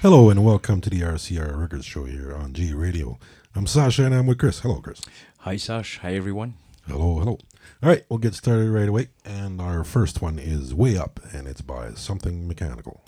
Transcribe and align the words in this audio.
Hello 0.00 0.30
and 0.30 0.44
welcome 0.44 0.80
to 0.80 0.88
the 0.88 1.00
RCR 1.00 1.58
Records 1.60 1.84
Show 1.84 2.04
here 2.04 2.32
on 2.32 2.52
G 2.52 2.72
Radio. 2.72 3.18
I'm 3.56 3.66
Sasha 3.66 4.04
and 4.04 4.14
I'm 4.14 4.28
with 4.28 4.38
Chris. 4.38 4.60
Hello, 4.60 4.80
Chris. 4.80 5.00
Hi, 5.38 5.56
Sash. 5.56 5.98
Hi, 6.02 6.14
everyone. 6.14 6.54
Hello, 6.86 7.18
hello. 7.18 7.38
All 7.82 7.88
right, 7.88 8.04
we'll 8.08 8.20
get 8.20 8.34
started 8.36 8.70
right 8.70 8.88
away. 8.88 9.08
And 9.24 9.60
our 9.60 9.82
first 9.82 10.22
one 10.22 10.38
is 10.38 10.72
Way 10.72 10.96
Up, 10.96 11.18
and 11.32 11.48
it's 11.48 11.62
by 11.62 11.94
Something 11.94 12.46
Mechanical. 12.46 13.02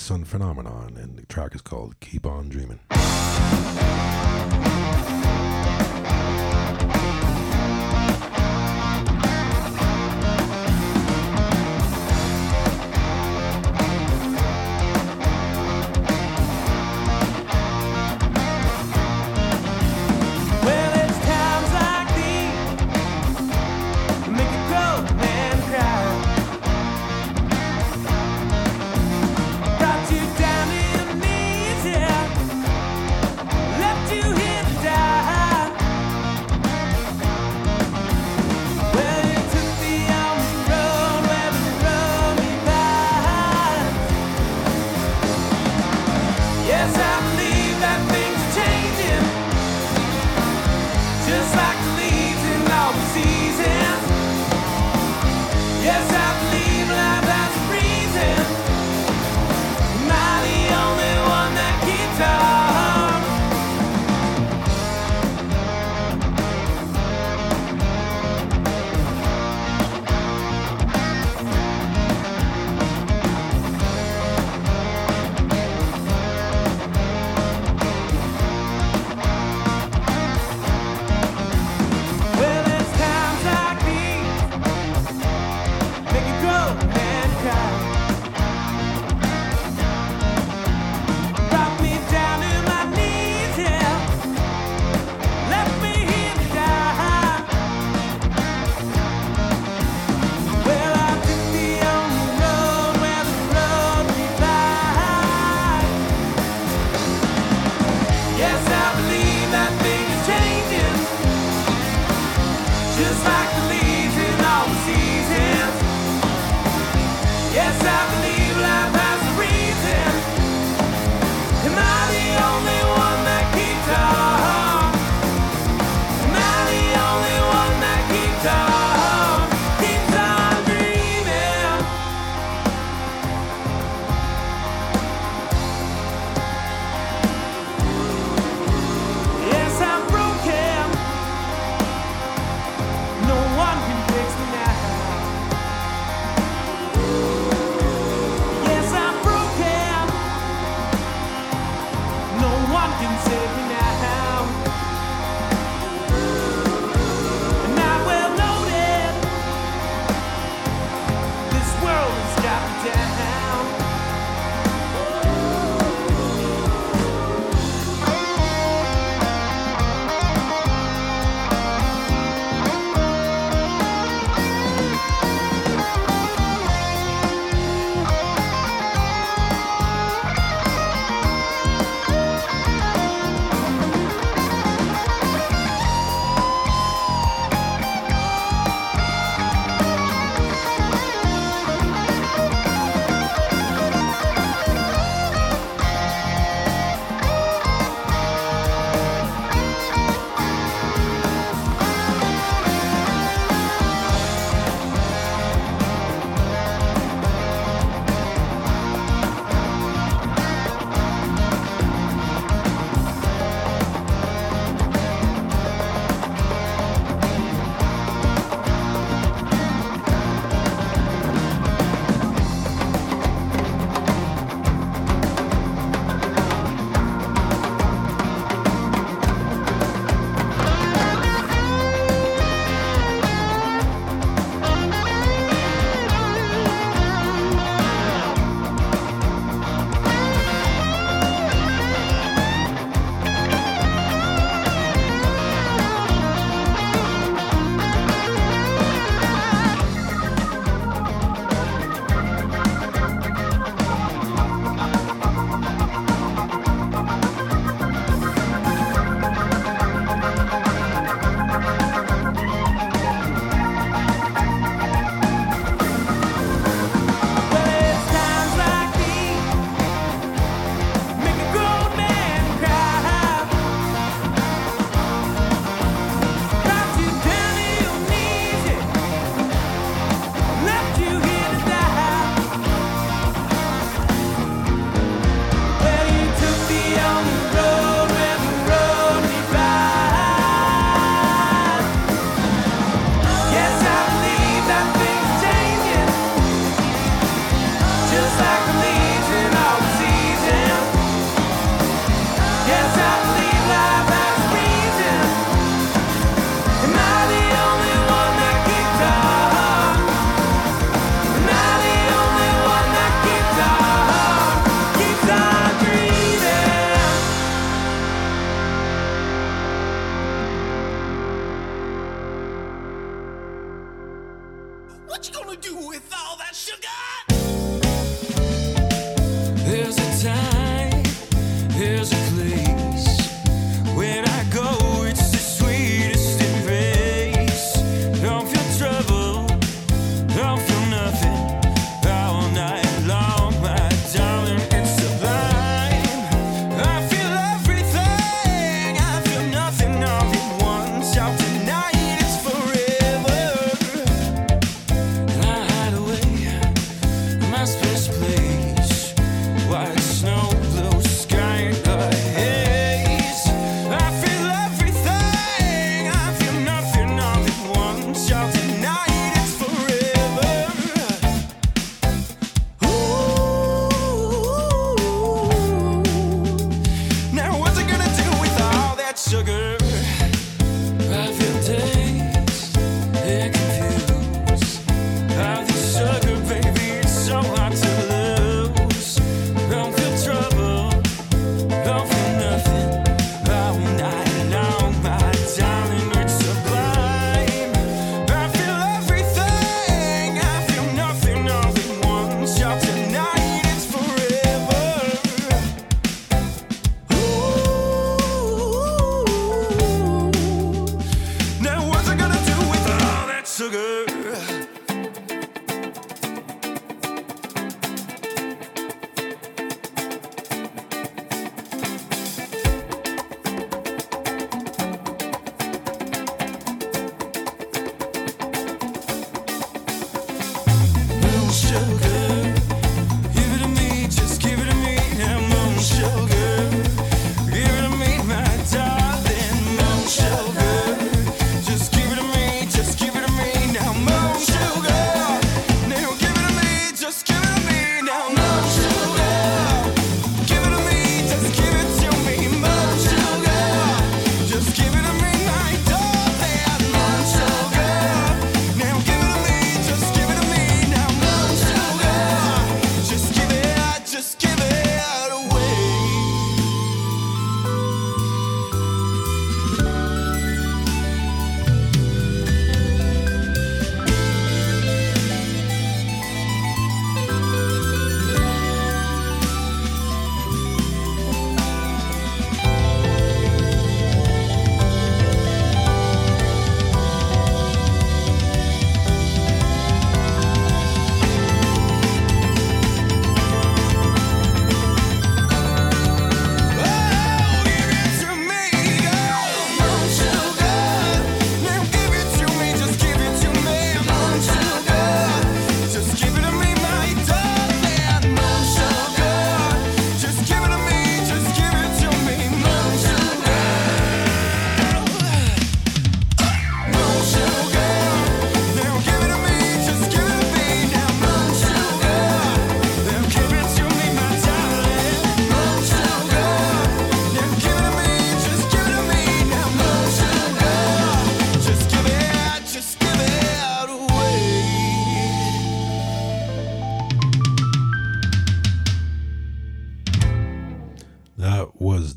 Sun 0.00 0.24
phenomenon, 0.24 0.96
and 0.96 1.18
the 1.18 1.26
track 1.26 1.54
is 1.54 1.60
called 1.60 2.00
Keep 2.00 2.24
On 2.24 2.48
Dreaming. 2.48 2.80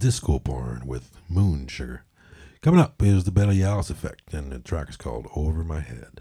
Disco 0.04 0.38
Barn 0.38 0.86
with 0.86 1.12
Moon 1.30 1.66
Sugar. 1.68 2.04
Coming 2.62 2.82
up 2.82 3.02
is 3.02 3.24
the 3.24 3.32
Betty 3.32 3.64
Alice 3.64 3.90
effect, 3.90 4.34
and 4.34 4.52
the 4.52 4.60
track 4.60 4.90
is 4.90 4.98
called 4.98 5.30
Over 5.34 5.64
My 5.64 5.80
Head. 5.80 6.20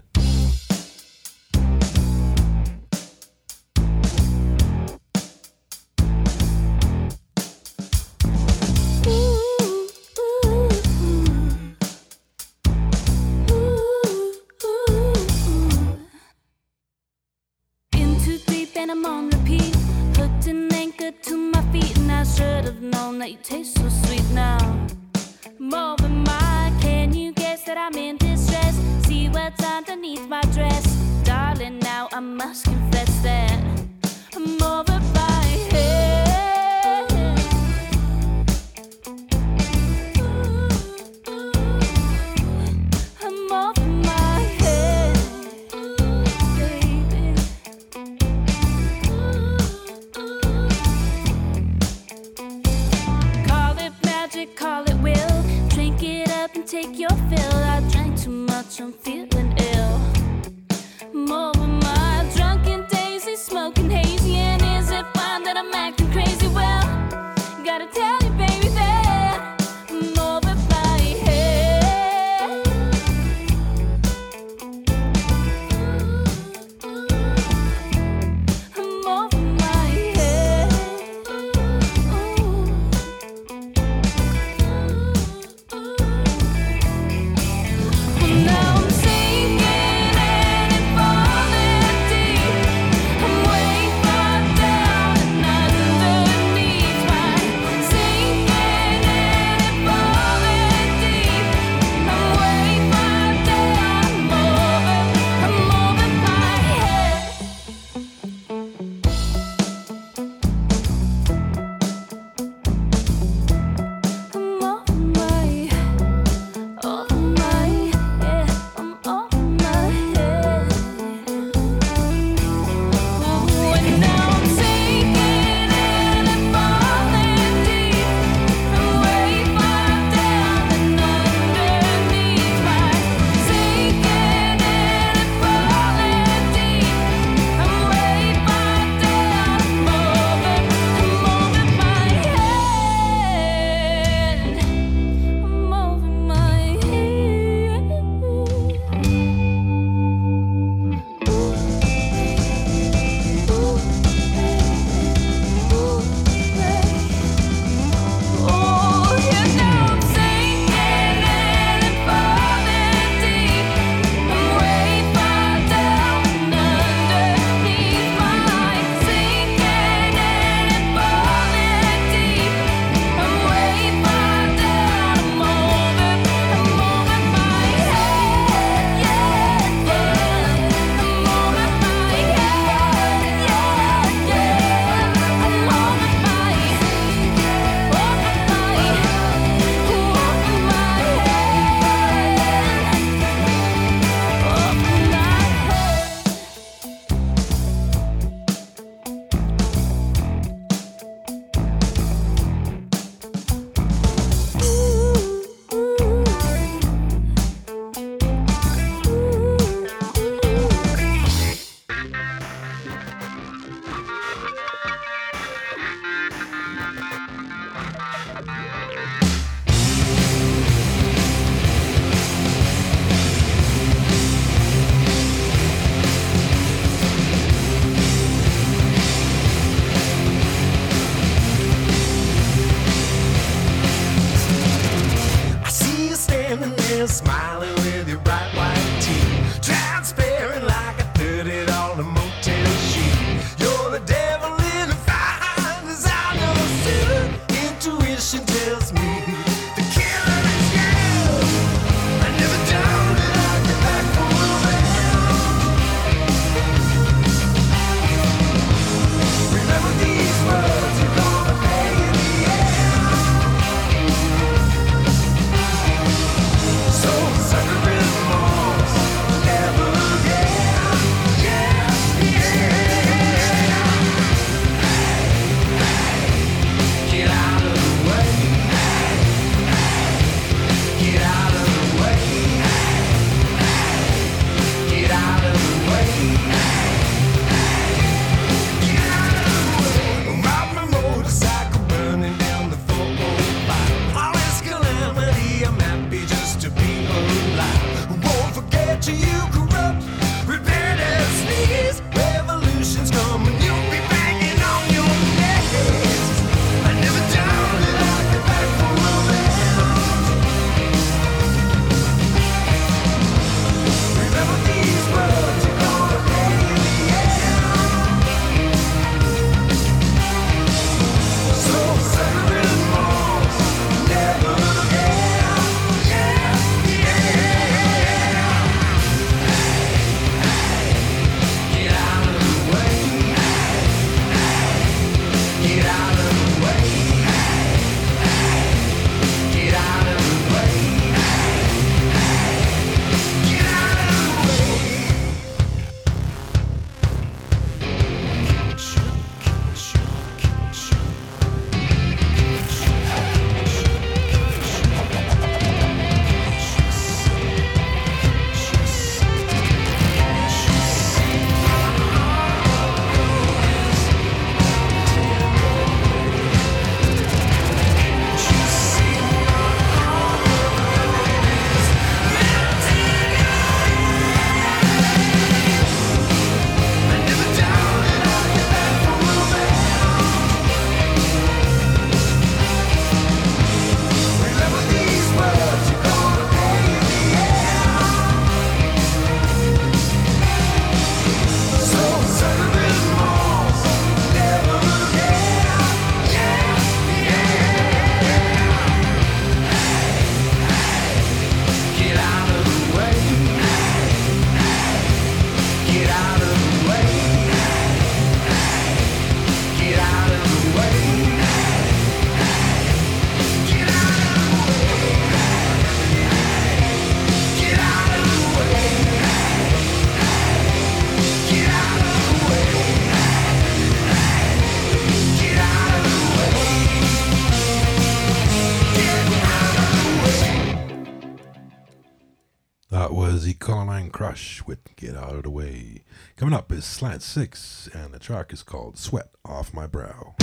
smiling 237.07 237.73
with 237.75 238.07
your 238.07 238.19
bright 238.19 238.52
Slant 436.93 437.23
6, 437.23 437.89
and 437.95 438.13
the 438.13 438.19
track 438.19 438.53
is 438.53 438.61
called 438.61 438.99
Sweat 438.99 439.29
Off 439.43 439.73
My 439.73 439.87
Brow. 439.87 440.35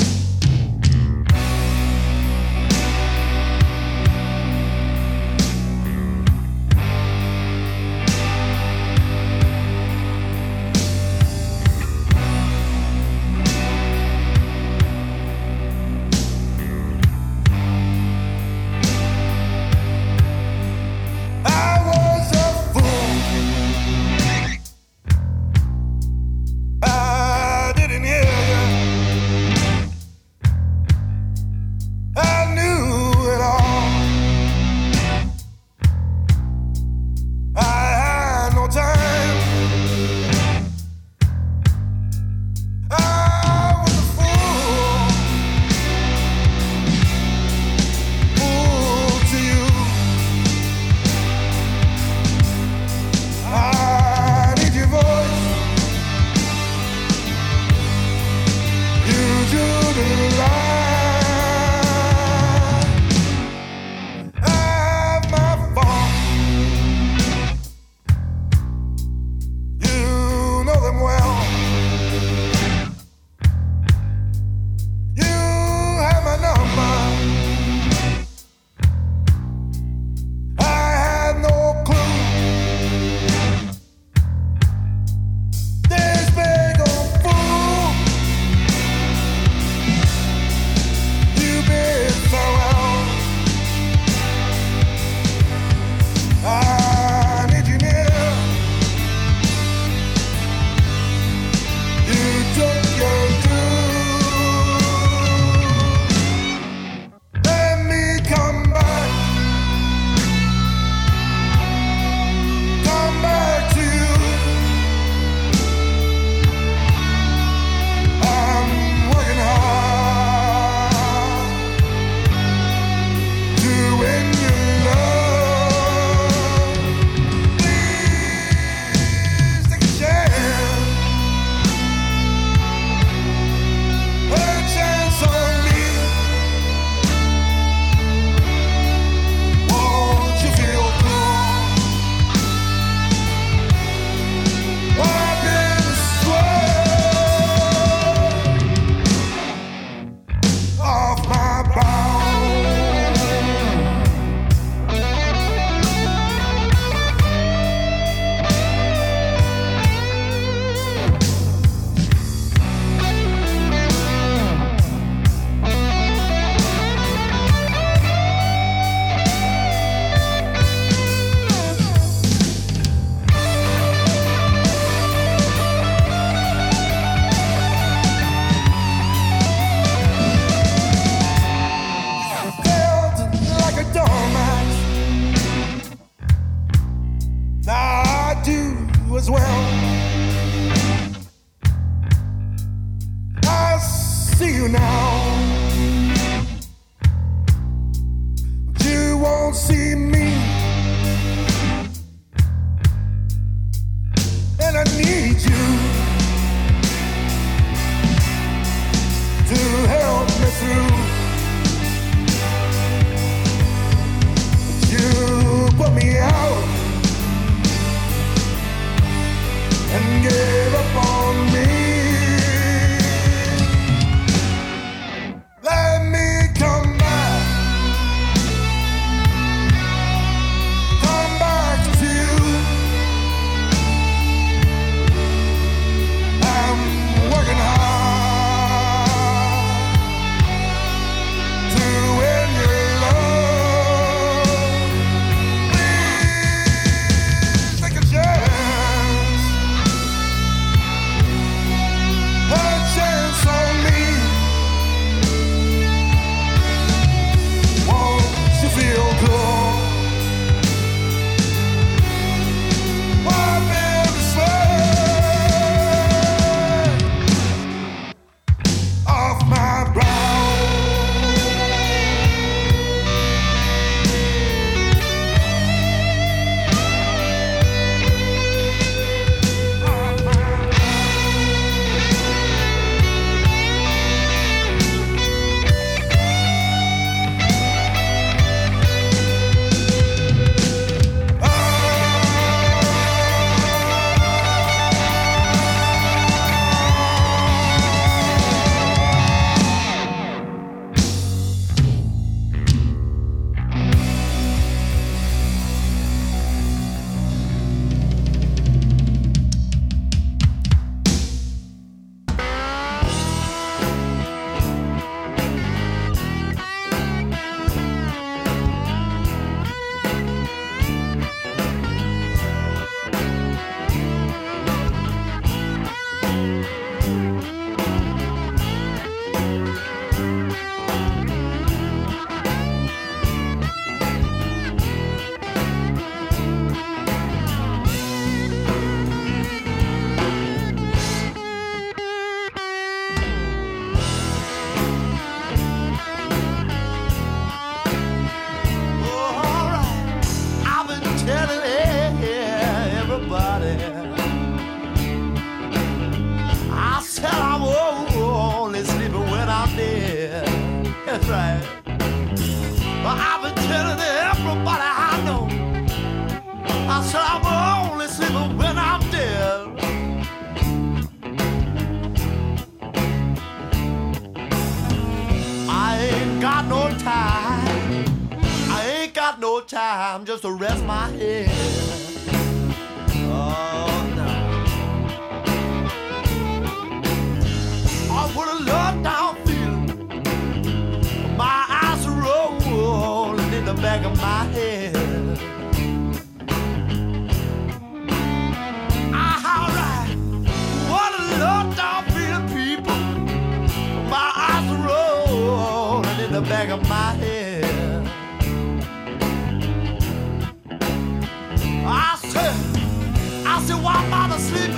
I 413.68 413.74
why 413.74 414.08
mama 414.08 414.38
sleeping? 414.38 414.76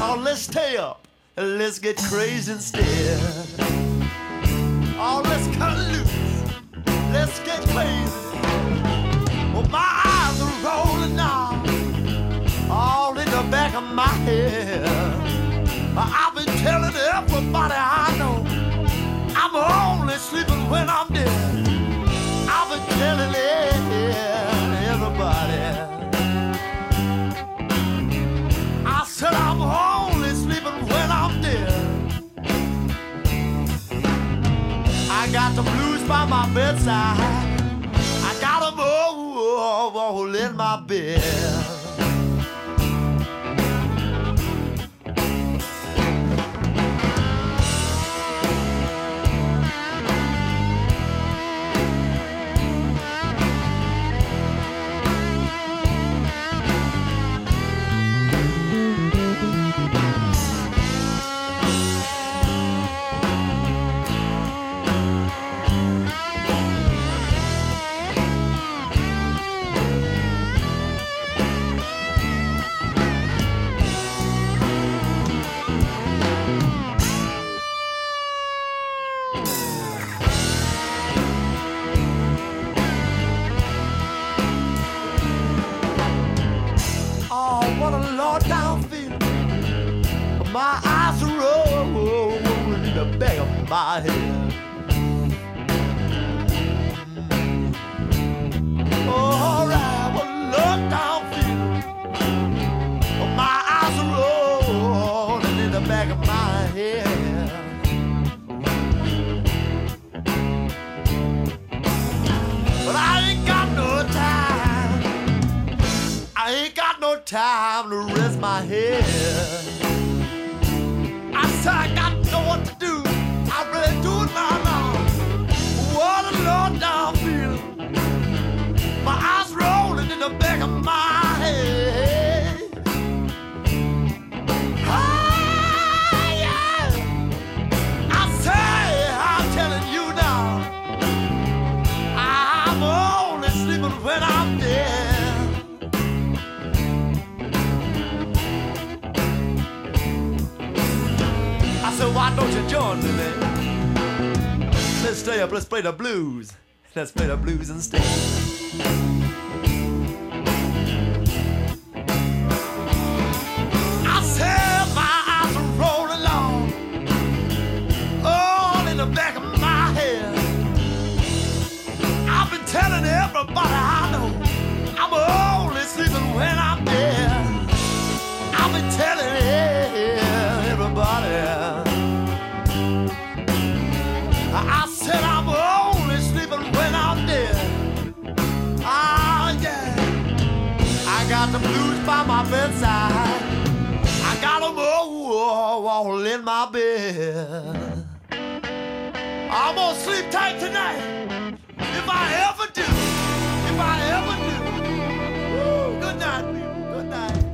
Oh, 0.00 0.20
let's 0.24 0.40
stay 0.42 0.76
up 0.76 1.06
let's 1.36 1.78
get 1.78 1.96
crazy 1.96 2.52
instead. 2.52 3.20
Oh, 4.98 5.20
let's 5.24 5.46
cut 5.56 5.76
loose. 5.76 6.16
Let's 7.12 7.38
get 7.40 7.60
crazy. 7.68 8.10
Well, 9.52 9.68
my 9.68 10.02
eyes 10.04 10.40
are 10.40 10.56
rolling 10.64 11.14
now, 11.16 11.62
all 12.70 13.18
in 13.18 13.30
the 13.30 13.46
back 13.50 13.74
of 13.74 13.84
my 13.84 14.08
head. 14.24 14.86
I've 15.98 16.34
been 16.34 16.46
telling 16.58 16.94
everybody 16.94 17.74
I 17.74 18.16
know 18.18 18.44
I'm 19.36 20.00
only 20.00 20.14
sleeping 20.14 20.70
when 20.70 20.88
I'm 20.88 21.08
dead. 21.12 21.68
I've 22.48 22.68
been 22.70 22.98
telling 22.98 23.34
everybody. 23.34 23.55
by 36.06 36.24
my 36.26 36.48
bedside. 36.54 37.18
I 37.18 38.36
got 38.40 38.72
a 38.72 38.76
mole 38.76 40.34
in 40.34 40.56
my 40.56 40.80
bed. 40.86 41.65
My 93.68 94.00
head. 94.00 94.52
Feel. 101.32 101.66
My 103.34 103.62
eyes 103.68 103.98
rolling 104.14 105.58
in 105.58 105.70
the 105.72 105.80
back 105.80 106.10
of 106.10 106.18
my 106.20 106.66
head. 106.76 107.06
But 112.84 112.96
I 112.96 113.30
ain't 113.30 113.46
got 113.46 113.68
no 113.72 114.02
time. 114.12 115.02
I 116.36 116.52
ain't 116.52 116.74
got 116.74 117.00
no 117.00 117.18
time 117.20 117.90
to 117.90 118.14
rest 118.14 118.38
my 118.38 118.62
head. 118.62 119.75
Me, 152.76 153.12
man? 153.12 154.70
Let's 155.02 155.18
stay 155.18 155.40
up, 155.40 155.50
let's 155.50 155.64
play 155.64 155.80
the 155.80 155.92
blues. 155.92 156.52
Let's 156.94 157.10
play 157.10 157.26
the 157.26 157.36
blues 157.36 157.70
instead. 157.70 158.35
Bed. 196.70 198.06
I'm 198.30 199.74
gonna 199.74 199.98
sleep 199.98 200.30
tight 200.30 200.58
tonight. 200.58 201.58
If 201.78 202.08
I 202.08 202.32
ever 202.48 202.66
do. 202.72 202.82
If 202.82 203.78
I 203.80 204.00
ever 204.16 204.36
do. 204.46 204.56
Good 206.00 206.18
night. 206.18 206.44
Good 206.92 207.06
night. 207.06 207.44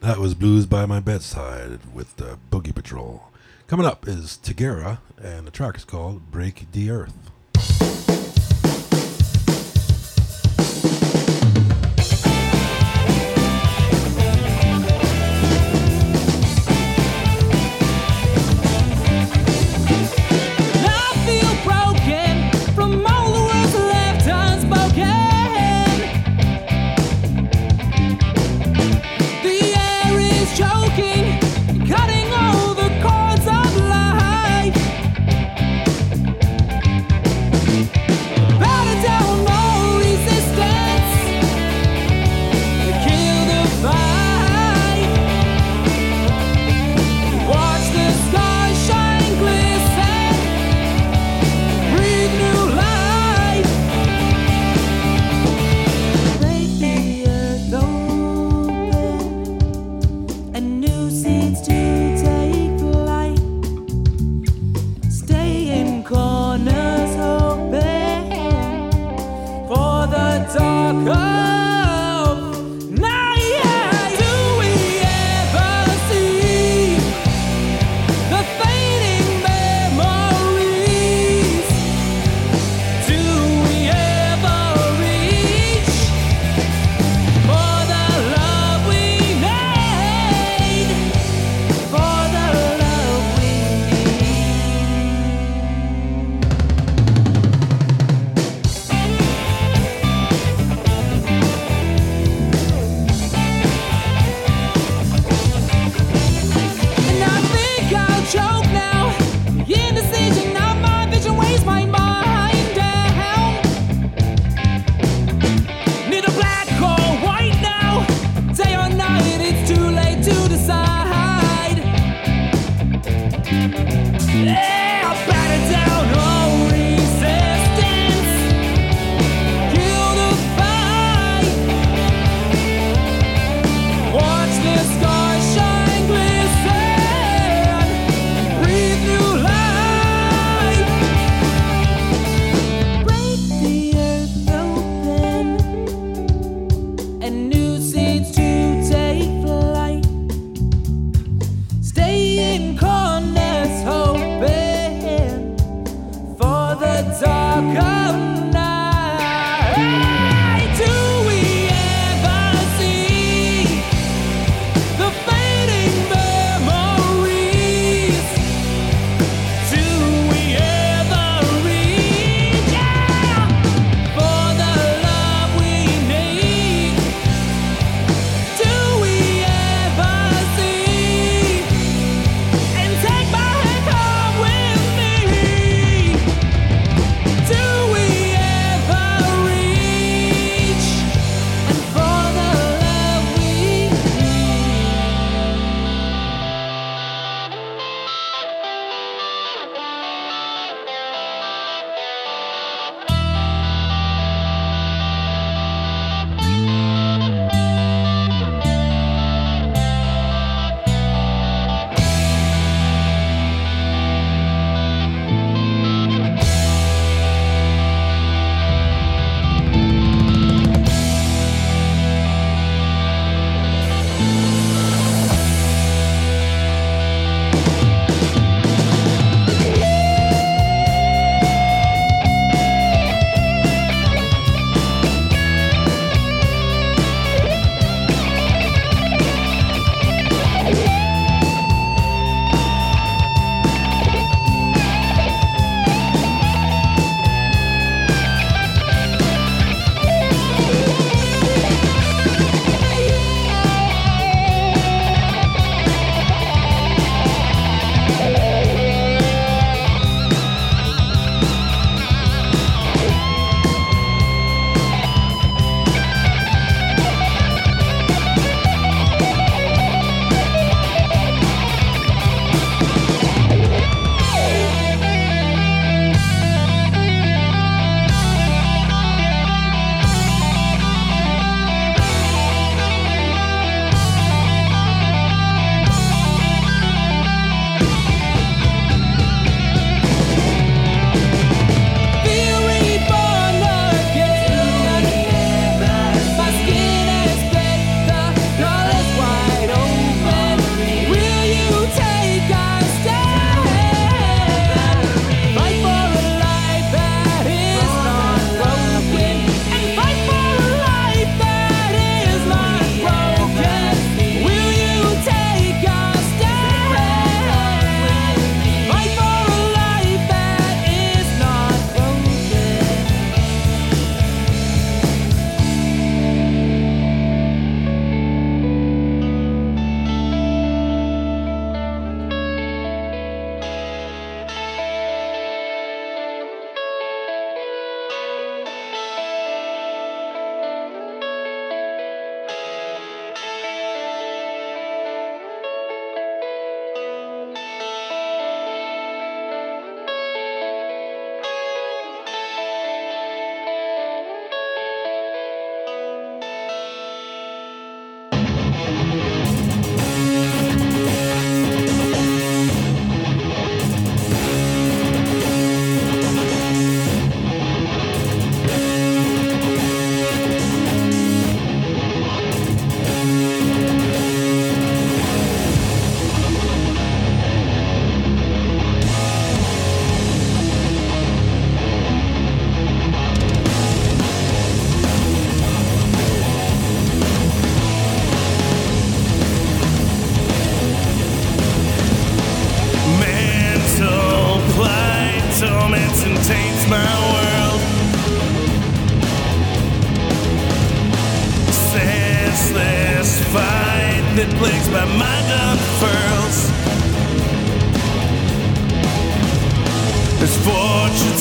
That 0.00 0.18
was 0.18 0.34
Blues 0.34 0.66
by 0.66 0.86
My 0.86 1.00
Bedside 1.00 1.80
with 1.94 2.16
the 2.16 2.38
Boogie 2.50 2.74
Patrol. 2.74 3.24
Coming 3.66 3.86
up 3.86 4.08
is 4.08 4.38
Tagara, 4.42 4.98
and 5.22 5.46
the 5.46 5.50
track 5.50 5.76
is 5.76 5.84
called 5.84 6.30
Break 6.30 6.72
the 6.72 6.90
Earth. 6.90 7.27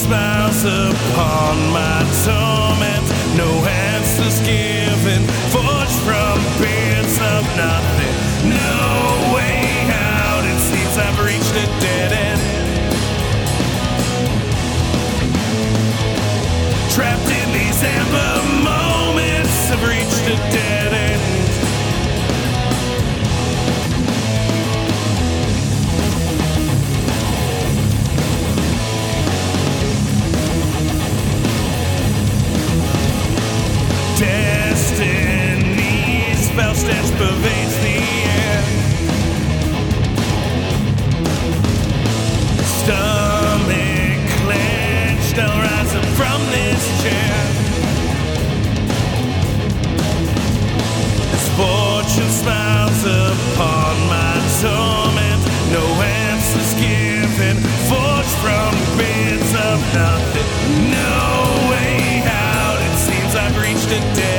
smiles 0.08 0.64
upon 0.64 1.58
my 1.76 1.99
torment. 2.24 3.05
No 3.36 3.49
answers 3.91 4.39
given, 4.39 5.28
forged 5.51 5.99
from 6.08 6.39
bits 6.62 7.20
of 7.20 7.43
nothing. 7.60 8.16
No 8.47 9.36
way 9.36 9.68
out, 9.91 10.43
it 10.45 10.60
seems 10.70 10.97
I've 10.97 11.20
reached 11.20 11.55
a 11.55 11.87
stench 36.88 37.12
pervades 37.20 37.78
the 37.84 37.98
air. 38.40 38.62
Stomach 42.80 44.20
clenched, 44.40 45.38
I'll 45.38 45.60
rise 45.68 45.94
up 46.00 46.08
from 46.16 46.40
this 46.56 46.84
chair. 47.04 47.36
As 51.36 51.46
fortune 51.60 52.32
smiles 52.42 53.02
upon 53.04 53.94
my 54.08 54.36
torment, 54.62 55.42
no 55.76 55.84
answers 56.32 56.72
given, 56.80 57.58
forged 57.92 58.36
from 58.44 58.72
bits 58.96 59.52
of 59.70 59.78
nothing. 59.92 60.50
No 60.96 61.20
way 61.70 62.24
out, 62.24 62.80
it 62.80 62.96
seems 62.98 63.36
I've 63.36 63.58
reached 63.62 63.92
a 63.92 64.00
dead. 64.16 64.37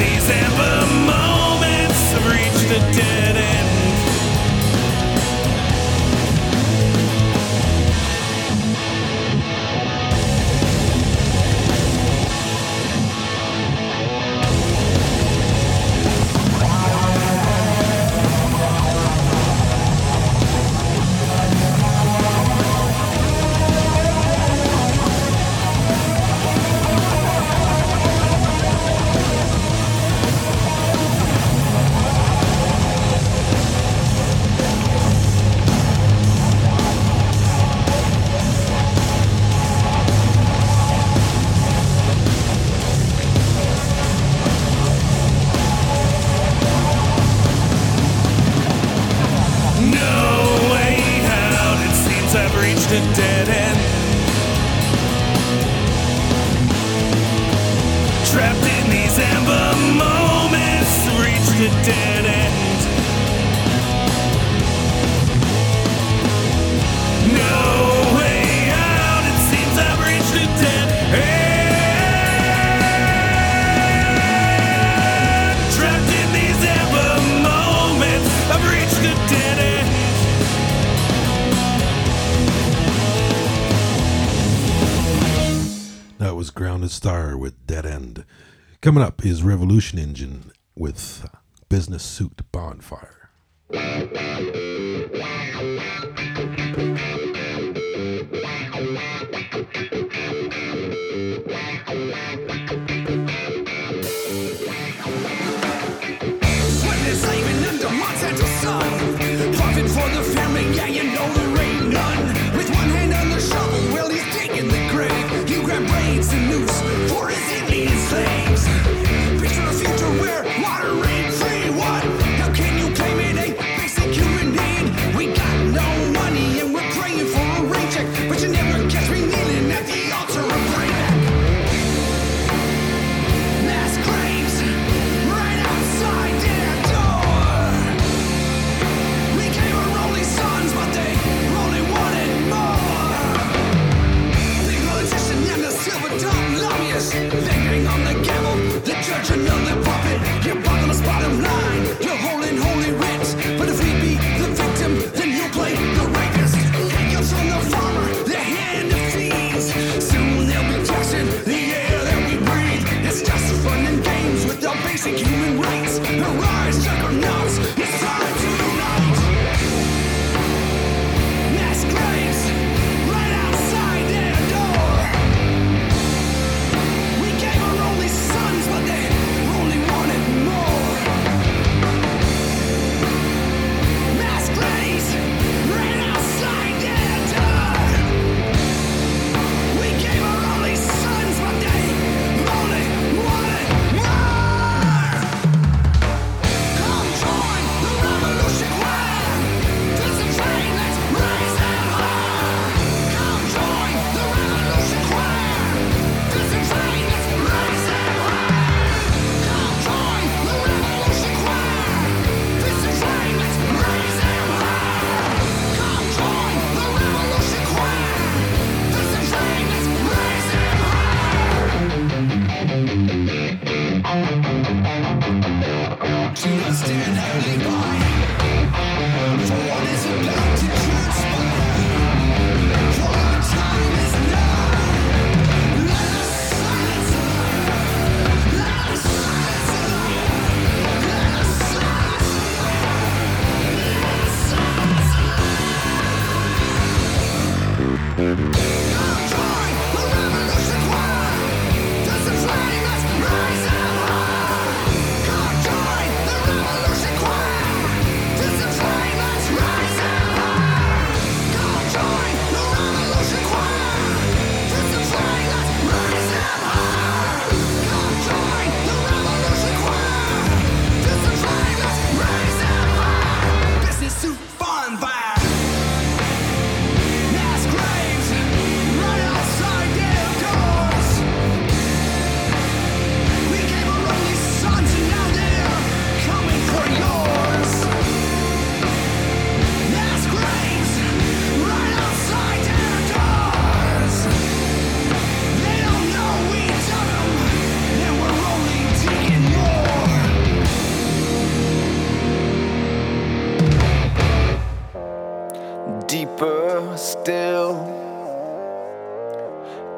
these 0.00 0.28
ever 0.30 0.86
moments 1.06 2.12
have 2.12 2.26
reached 2.32 2.70
a 2.70 2.80
dead 2.96 3.36
end. 3.36 3.75
today. 52.96 53.25
Coming 88.86 89.02
up 89.02 89.26
is 89.26 89.42
Revolution 89.42 89.98
Engine 89.98 90.52
with 90.76 91.28
Business 91.68 92.04
Suit 92.04 92.42
Bonfire. 92.52 93.30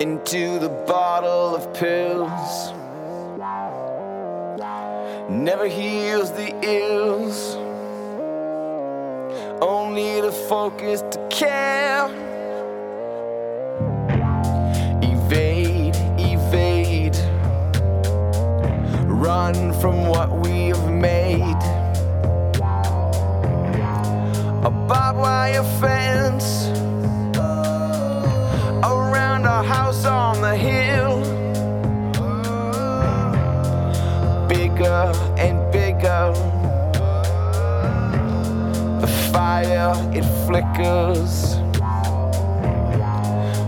Into 0.00 0.60
the 0.60 0.68
bottle 0.86 1.56
of 1.56 1.74
pills. 1.74 2.72
Never 5.28 5.66
heals 5.66 6.30
the 6.32 6.54
ills, 6.62 7.56
only 9.60 10.20
the 10.20 10.30
focus 10.48 11.02
to 11.10 11.28
care. 11.28 12.06
Evade, 15.02 15.96
evade, 16.16 17.16
run 19.04 19.72
from 19.80 20.06
what 20.06 20.30
we 20.30 20.68
have 20.68 20.92
made 20.92 21.62
a 24.64 24.70
barbed 24.70 25.18
wire 25.18 25.62
fence 25.80 26.87
our 29.58 29.64
house 29.64 30.04
on 30.04 30.40
the 30.40 30.56
hill. 30.56 31.18
Bigger 34.46 35.12
and 35.36 35.72
bigger, 35.72 36.32
the 39.00 39.08
fire 39.32 39.94
it 40.14 40.24
flickers. 40.46 41.56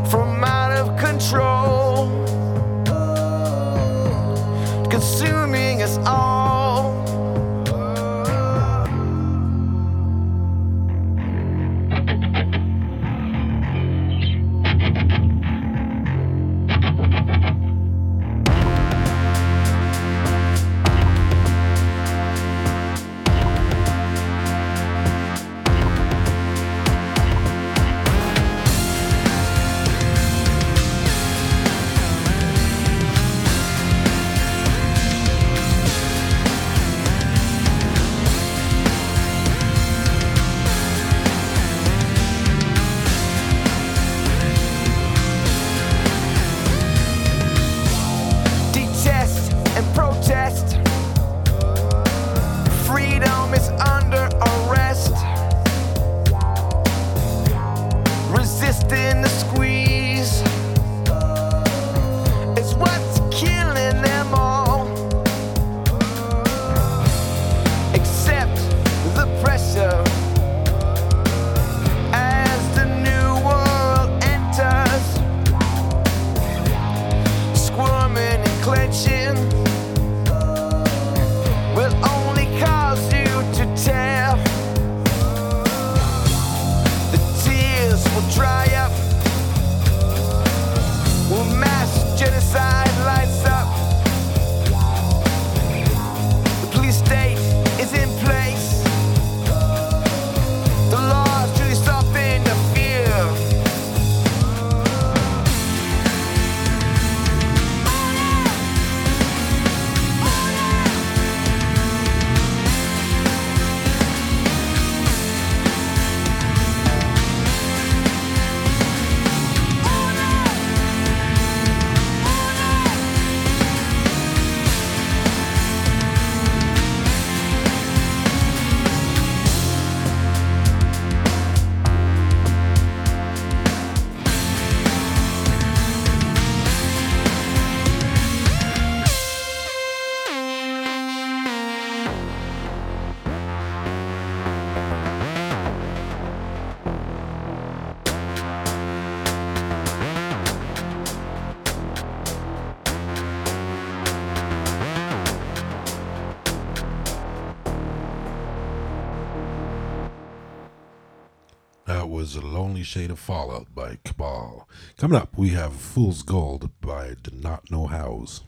From 0.09 0.45
out 0.45 0.71
of 0.79 0.97
control, 0.97 1.90
Shade 162.91 163.13
of 163.13 163.21
Fallout 163.21 163.73
by 163.73 163.99
Cabal. 164.05 164.69
Coming 164.99 165.17
up, 165.17 165.39
we 165.39 165.51
have 165.51 165.75
Fool's 165.77 166.23
Gold 166.23 166.71
by 166.81 167.15
Do 167.23 167.31
Not 167.37 167.71
Know 167.71 167.87
Hows. 167.87 168.43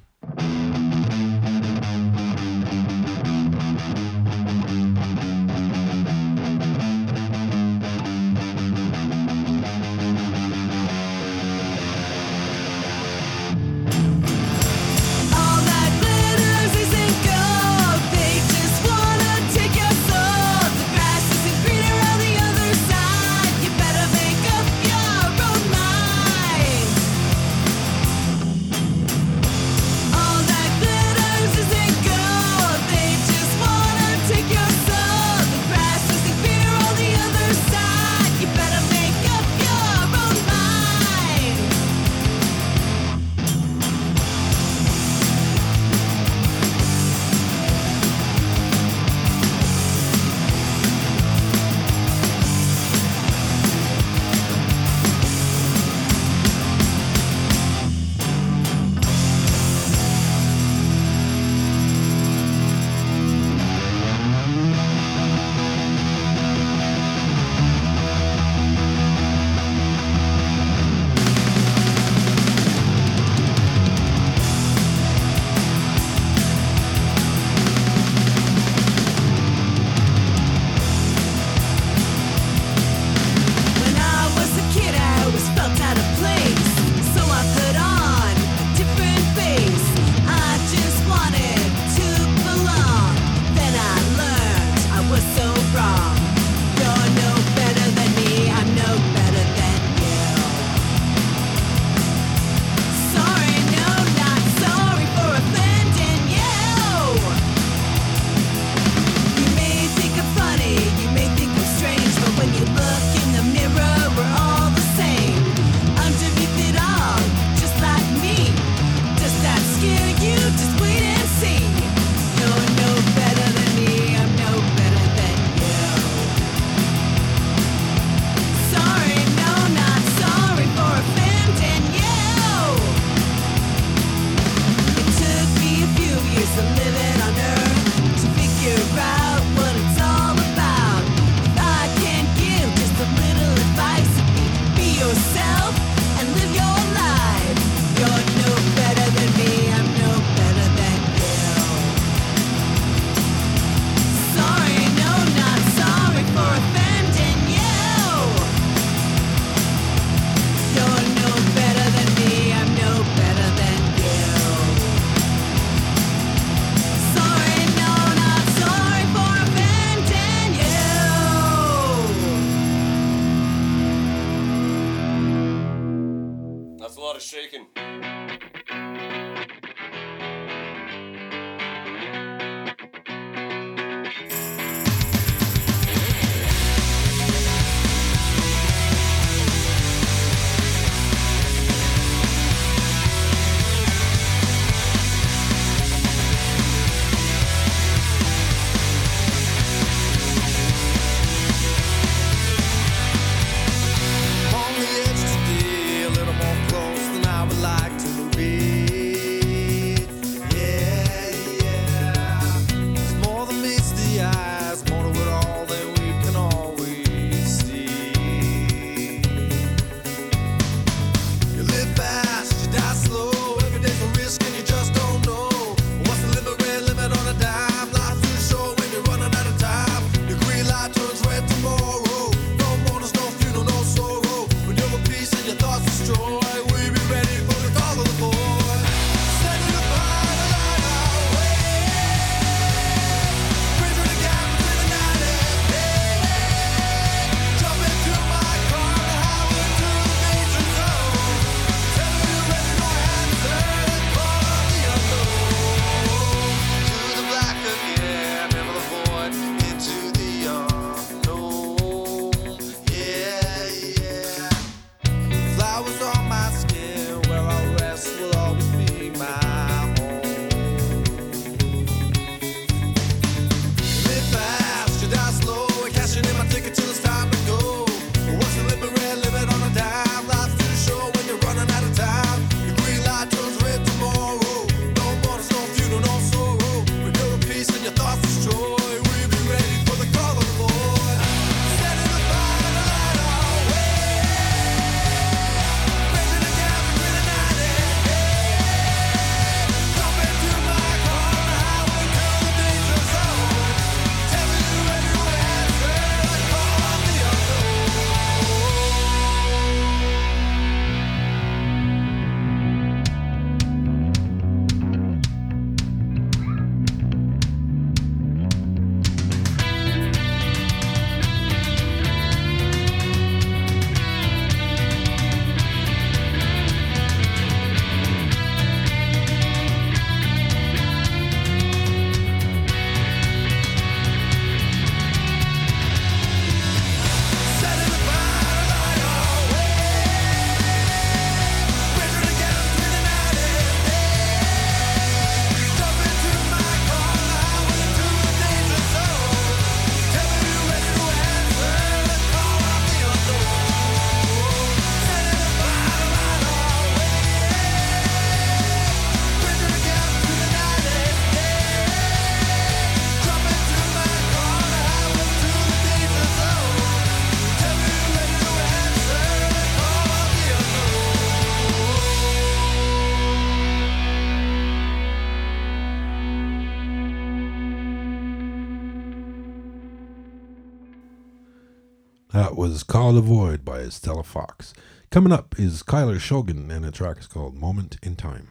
was 382.73 382.85
"The 382.85 382.99
Avoid 383.19 383.67
by 383.67 383.91
Stella 383.91 384.23
Fox. 384.23 384.73
Coming 385.11 385.31
up 385.31 385.55
is 385.59 385.83
Kyler 385.83 386.19
Shogun 386.19 386.71
and 386.71 386.87
a 386.87 386.91
track 386.91 387.19
is 387.19 387.27
called 387.27 387.55
Moment 387.55 387.99
in 388.03 388.17
Time. 388.17 388.49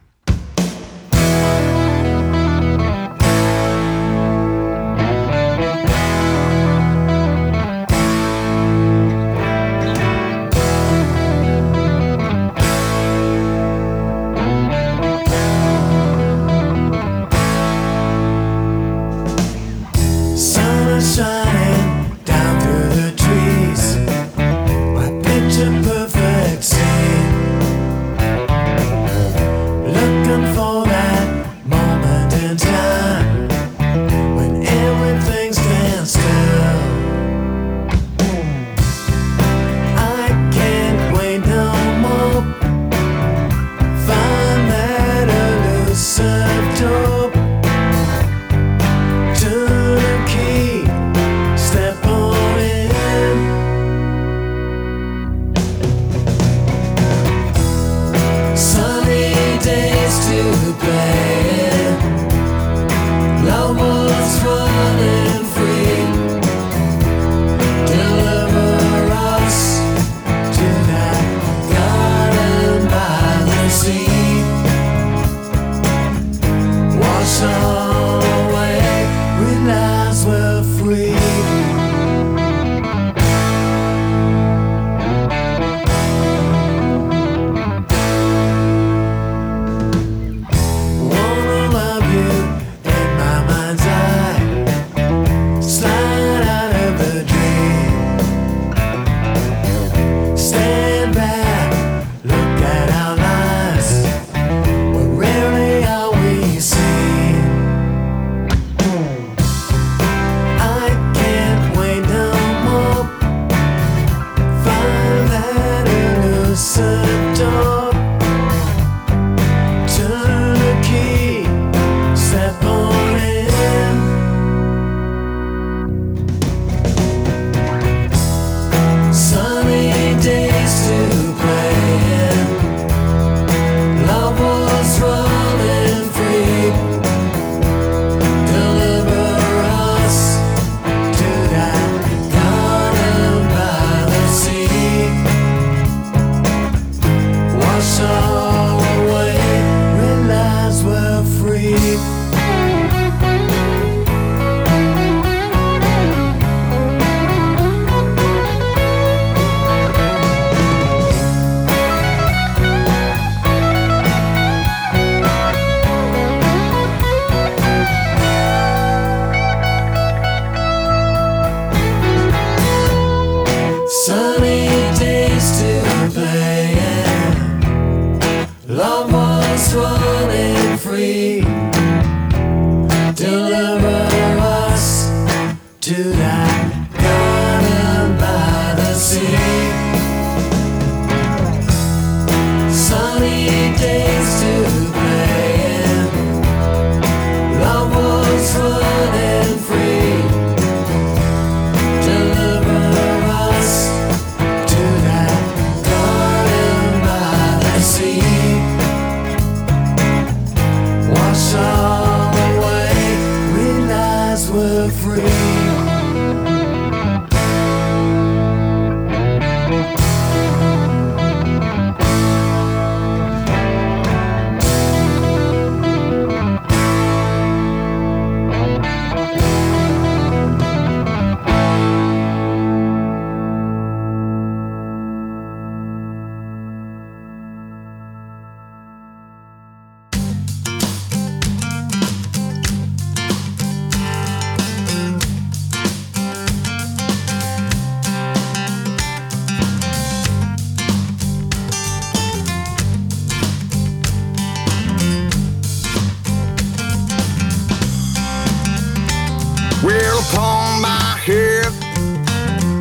upon 260.32 260.80
my 260.80 261.18
head. 261.26 261.72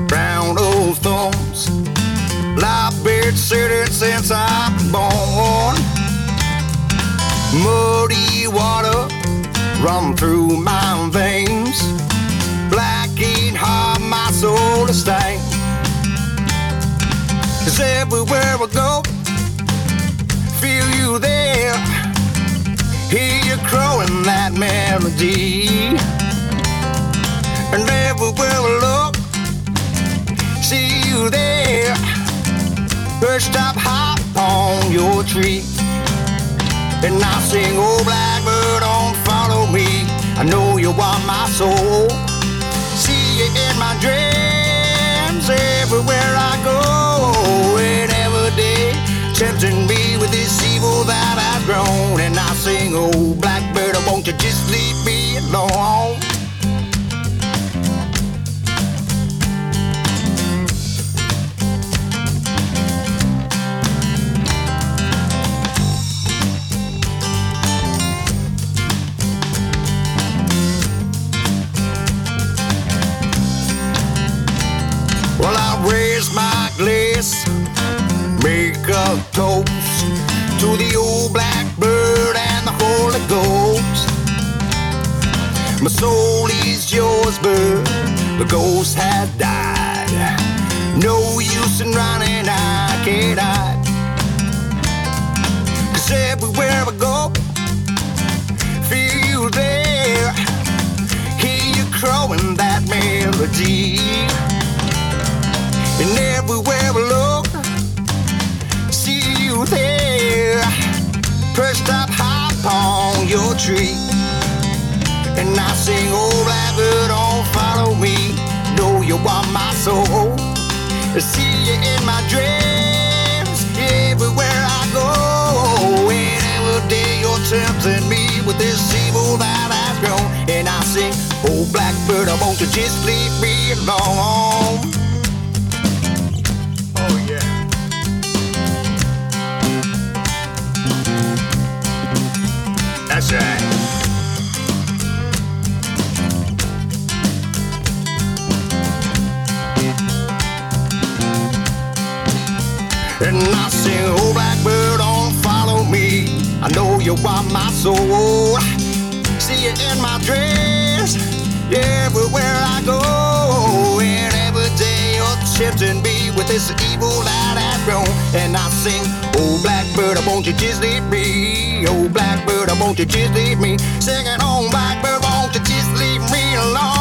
Brown 0.07 0.57
old 0.57 0.97
thorns. 0.97 1.69
Live 2.55 3.03
been 3.03 3.35
sitting 3.35 3.91
since 3.91 4.31
I've 4.31 4.79
born. 4.91 5.75
Muddy 7.63 8.47
water 8.47 9.07
run 9.83 10.15
through 10.15 10.57
my 10.57 11.09
veins. 11.11 11.77
Black 12.69 13.09
and 13.19 13.57
hard 13.57 14.01
my 14.01 14.31
soul 14.31 14.87
to 14.87 14.93
stain. 14.93 15.39
Cause 17.63 17.79
everywhere 17.79 18.55
I 18.59 18.67
go, 18.71 19.01
feel 20.61 20.87
you 20.99 21.19
there. 21.19 21.77
Hear 23.09 23.43
you 23.43 23.57
crowing 23.67 24.23
that 24.23 24.53
melody 24.53 26.20
and 27.73 27.89
everywhere 27.89 28.59
will 28.61 28.79
look. 28.79 29.15
See 30.61 31.01
you 31.09 31.29
there. 31.29 31.95
First 33.19 33.47
stop, 33.51 33.75
hop 33.77 34.19
on 34.35 34.91
your 34.91 35.23
tree. 35.23 35.63
And 37.03 37.21
I 37.23 37.39
sing, 37.41 37.75
oh 37.77 38.01
blackbird, 38.03 38.81
don't 38.81 39.15
follow 39.25 39.65
me. 39.67 39.87
I 40.37 40.43
know 40.43 40.77
you 40.77 40.91
want 40.91 41.25
my 41.25 41.47
soul. 41.49 42.09
See 42.95 43.39
you 43.39 43.47
in 43.65 43.75
my 43.79 43.93
dreams 44.03 45.49
everywhere 45.49 46.33
I 46.51 46.53
go. 46.63 47.77
And 47.79 48.11
every 48.25 48.51
day, 48.55 48.93
tempting 49.33 49.87
me 49.87 50.17
with 50.17 50.31
this 50.31 50.53
evil 50.73 51.03
that 51.05 51.35
I've 51.49 51.65
grown. 51.65 52.19
And 52.19 52.37
I 52.37 52.53
sing, 52.53 52.91
oh 52.95 53.35
blackbird, 53.35 53.95
won't 54.05 54.27
you 54.27 54.33
just 54.33 54.69
leave 54.69 54.99
me 55.05 55.37
alone? 55.37 56.30
A 78.93 79.23
toast 79.31 80.05
to 80.59 80.75
the 80.77 80.95
old 80.97 81.33
blackbird 81.33 82.35
and 82.35 82.67
the 82.67 82.73
Holy 82.83 83.19
Ghost. 83.27 84.07
My 85.81 85.89
soul 85.89 86.47
is 86.65 86.93
yours, 86.93 87.37
but 87.39 87.83
the 88.37 88.45
ghost 88.49 88.95
has 88.95 89.29
died. 89.37 90.11
No 91.01 91.39
use 91.39 91.81
in 91.81 91.91
running, 91.91 92.45
I 92.47 93.01
can't 93.05 93.39
hide. 93.39 93.79
Cause 95.93 96.11
everywhere 96.11 96.83
I 96.85 96.93
go, 96.99 97.31
feel 98.89 99.17
you 99.31 99.49
there. 99.51 100.31
Hear 101.41 101.65
you 101.77 101.85
crowing 101.93 102.55
that 102.55 102.83
melody. 102.89 103.97
And 106.01 106.17
everywhere 106.37 106.91
I 106.93 106.99
look, 106.99 107.30
you 109.61 109.75
there. 109.75 110.61
Perched 111.53 111.89
up 111.89 112.09
high 112.09 112.53
on 112.65 113.27
your 113.27 113.53
tree. 113.55 113.97
And 115.37 115.57
I 115.57 115.73
sing, 115.73 116.07
oh 116.09 116.31
blackbird, 116.45 117.09
don't 117.09 117.19
oh, 117.19 117.51
follow 117.53 117.95
me. 117.95 118.15
Know 118.75 119.01
you 119.01 119.17
want 119.17 119.51
my 119.51 119.71
soul. 119.73 120.35
I 121.13 121.19
see 121.19 121.51
you 121.67 121.75
in 121.75 122.01
my 122.05 122.21
dreams, 122.29 123.65
everywhere 123.77 124.61
I 124.79 124.81
go. 124.93 125.07
And 126.09 126.43
every 126.55 126.81
day 126.89 127.19
you're 127.21 127.43
tempting 127.49 128.07
me 128.09 128.41
with 128.45 128.57
this 128.57 128.79
evil 129.07 129.37
that 129.37 129.69
I've 129.69 129.99
grown. 130.01 130.27
And 130.49 130.67
I 130.69 130.79
sing, 130.83 131.13
oh 131.49 131.67
blackbird, 131.71 132.27
won't 132.41 132.59
you 132.61 132.67
just 132.67 133.05
leave 133.05 133.33
me 133.41 133.73
alone? 133.73 134.70
And 153.21 153.37
I 153.37 153.69
sing, 153.69 154.01
oh 154.17 154.33
blackbird, 154.33 154.97
don't 154.97 155.31
follow 155.45 155.83
me. 155.83 156.25
I 156.59 156.69
know 156.73 156.99
you 156.99 157.13
want 157.21 157.53
my 157.53 157.69
soul. 157.69 158.57
See 159.37 159.61
you 159.61 159.69
in 159.69 160.01
my 160.01 160.17
dreams, 160.25 161.21
everywhere 161.69 162.57
I 162.65 162.81
go. 162.83 163.99
And 164.01 164.33
every 164.47 164.69
day 164.75 165.21
you're 165.21 165.37
tempting 165.53 166.01
me 166.01 166.31
with 166.35 166.47
this 166.47 166.71
evil 166.89 167.13
that 167.21 167.55
I've 167.61 167.85
grown. 167.85 168.09
And 168.33 168.57
I 168.57 168.67
sing, 168.69 169.03
oh 169.37 169.61
blackbird, 169.61 170.17
won't 170.25 170.47
you 170.47 170.53
just 170.53 170.81
leave 170.81 171.03
me? 171.03 171.85
Oh 171.87 172.09
blackbird, 172.09 172.69
won't 172.79 172.97
you 172.97 173.05
just 173.05 173.35
leave 173.35 173.59
me? 173.59 173.77
Singing, 173.99 174.41
oh 174.41 174.67
blackbird, 174.71 175.21
won't 175.21 175.53
you 175.53 175.61
just 175.61 175.93
leave 175.93 176.25
me 176.31 176.55
alone? 176.55 177.00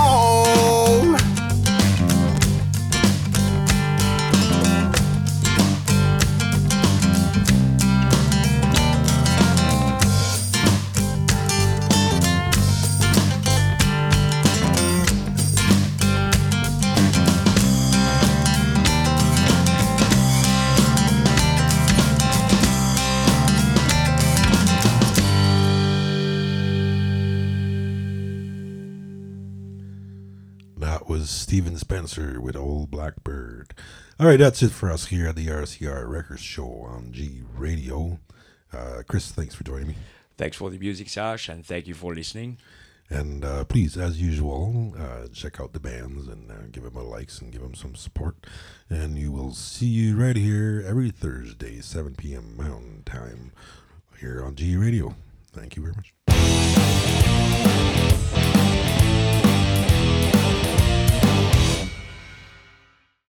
With 32.01 32.57
Old 32.57 32.91
Blackbird. 32.91 33.75
All 34.19 34.27
right, 34.27 34.39
that's 34.39 34.63
it 34.63 34.71
for 34.71 34.91
us 34.91 35.07
here 35.07 35.29
at 35.29 35.37
the 35.37 35.49
RCR 35.49 36.09
Records 36.09 36.41
Show 36.41 36.65
on 36.89 37.13
G 37.13 37.43
Radio. 37.55 38.19
Uh, 38.73 39.03
Chris, 39.07 39.31
thanks 39.31 39.55
for 39.55 39.65
joining 39.65 39.89
me. 39.89 39.97
Thanks 40.39 40.57
for 40.57 40.71
the 40.71 40.79
music, 40.79 41.11
Sash, 41.11 41.51
and 41.51 41.65
thank 41.65 41.87
you 41.87 41.93
for 41.93 42.15
listening. 42.15 42.57
And 43.11 43.45
uh, 43.45 43.65
please, 43.65 43.99
as 43.99 44.19
usual, 44.19 44.95
uh, 44.99 45.29
check 45.31 45.61
out 45.61 45.75
the 45.75 45.81
bands 45.81 46.27
and 46.27 46.51
uh, 46.51 46.55
give 46.73 46.85
them 46.85 46.97
a 46.97 47.03
likes 47.03 47.39
and 47.43 47.53
give 47.53 47.61
them 47.61 47.75
some 47.75 47.95
support. 47.95 48.47
And 48.89 49.19
you 49.19 49.31
will 49.31 49.53
see 49.53 49.85
you 49.85 50.17
right 50.17 50.37
here 50.37 50.83
every 50.87 51.11
Thursday, 51.11 51.83
7 51.83 52.15
p.m. 52.15 52.57
Mountain 52.57 53.03
Time, 53.05 53.53
here 54.21 54.43
on 54.43 54.55
G 54.55 54.75
Radio. 54.75 55.15
Thank 55.53 55.77
you 55.77 55.83
very 55.83 55.95
much. 55.97 56.15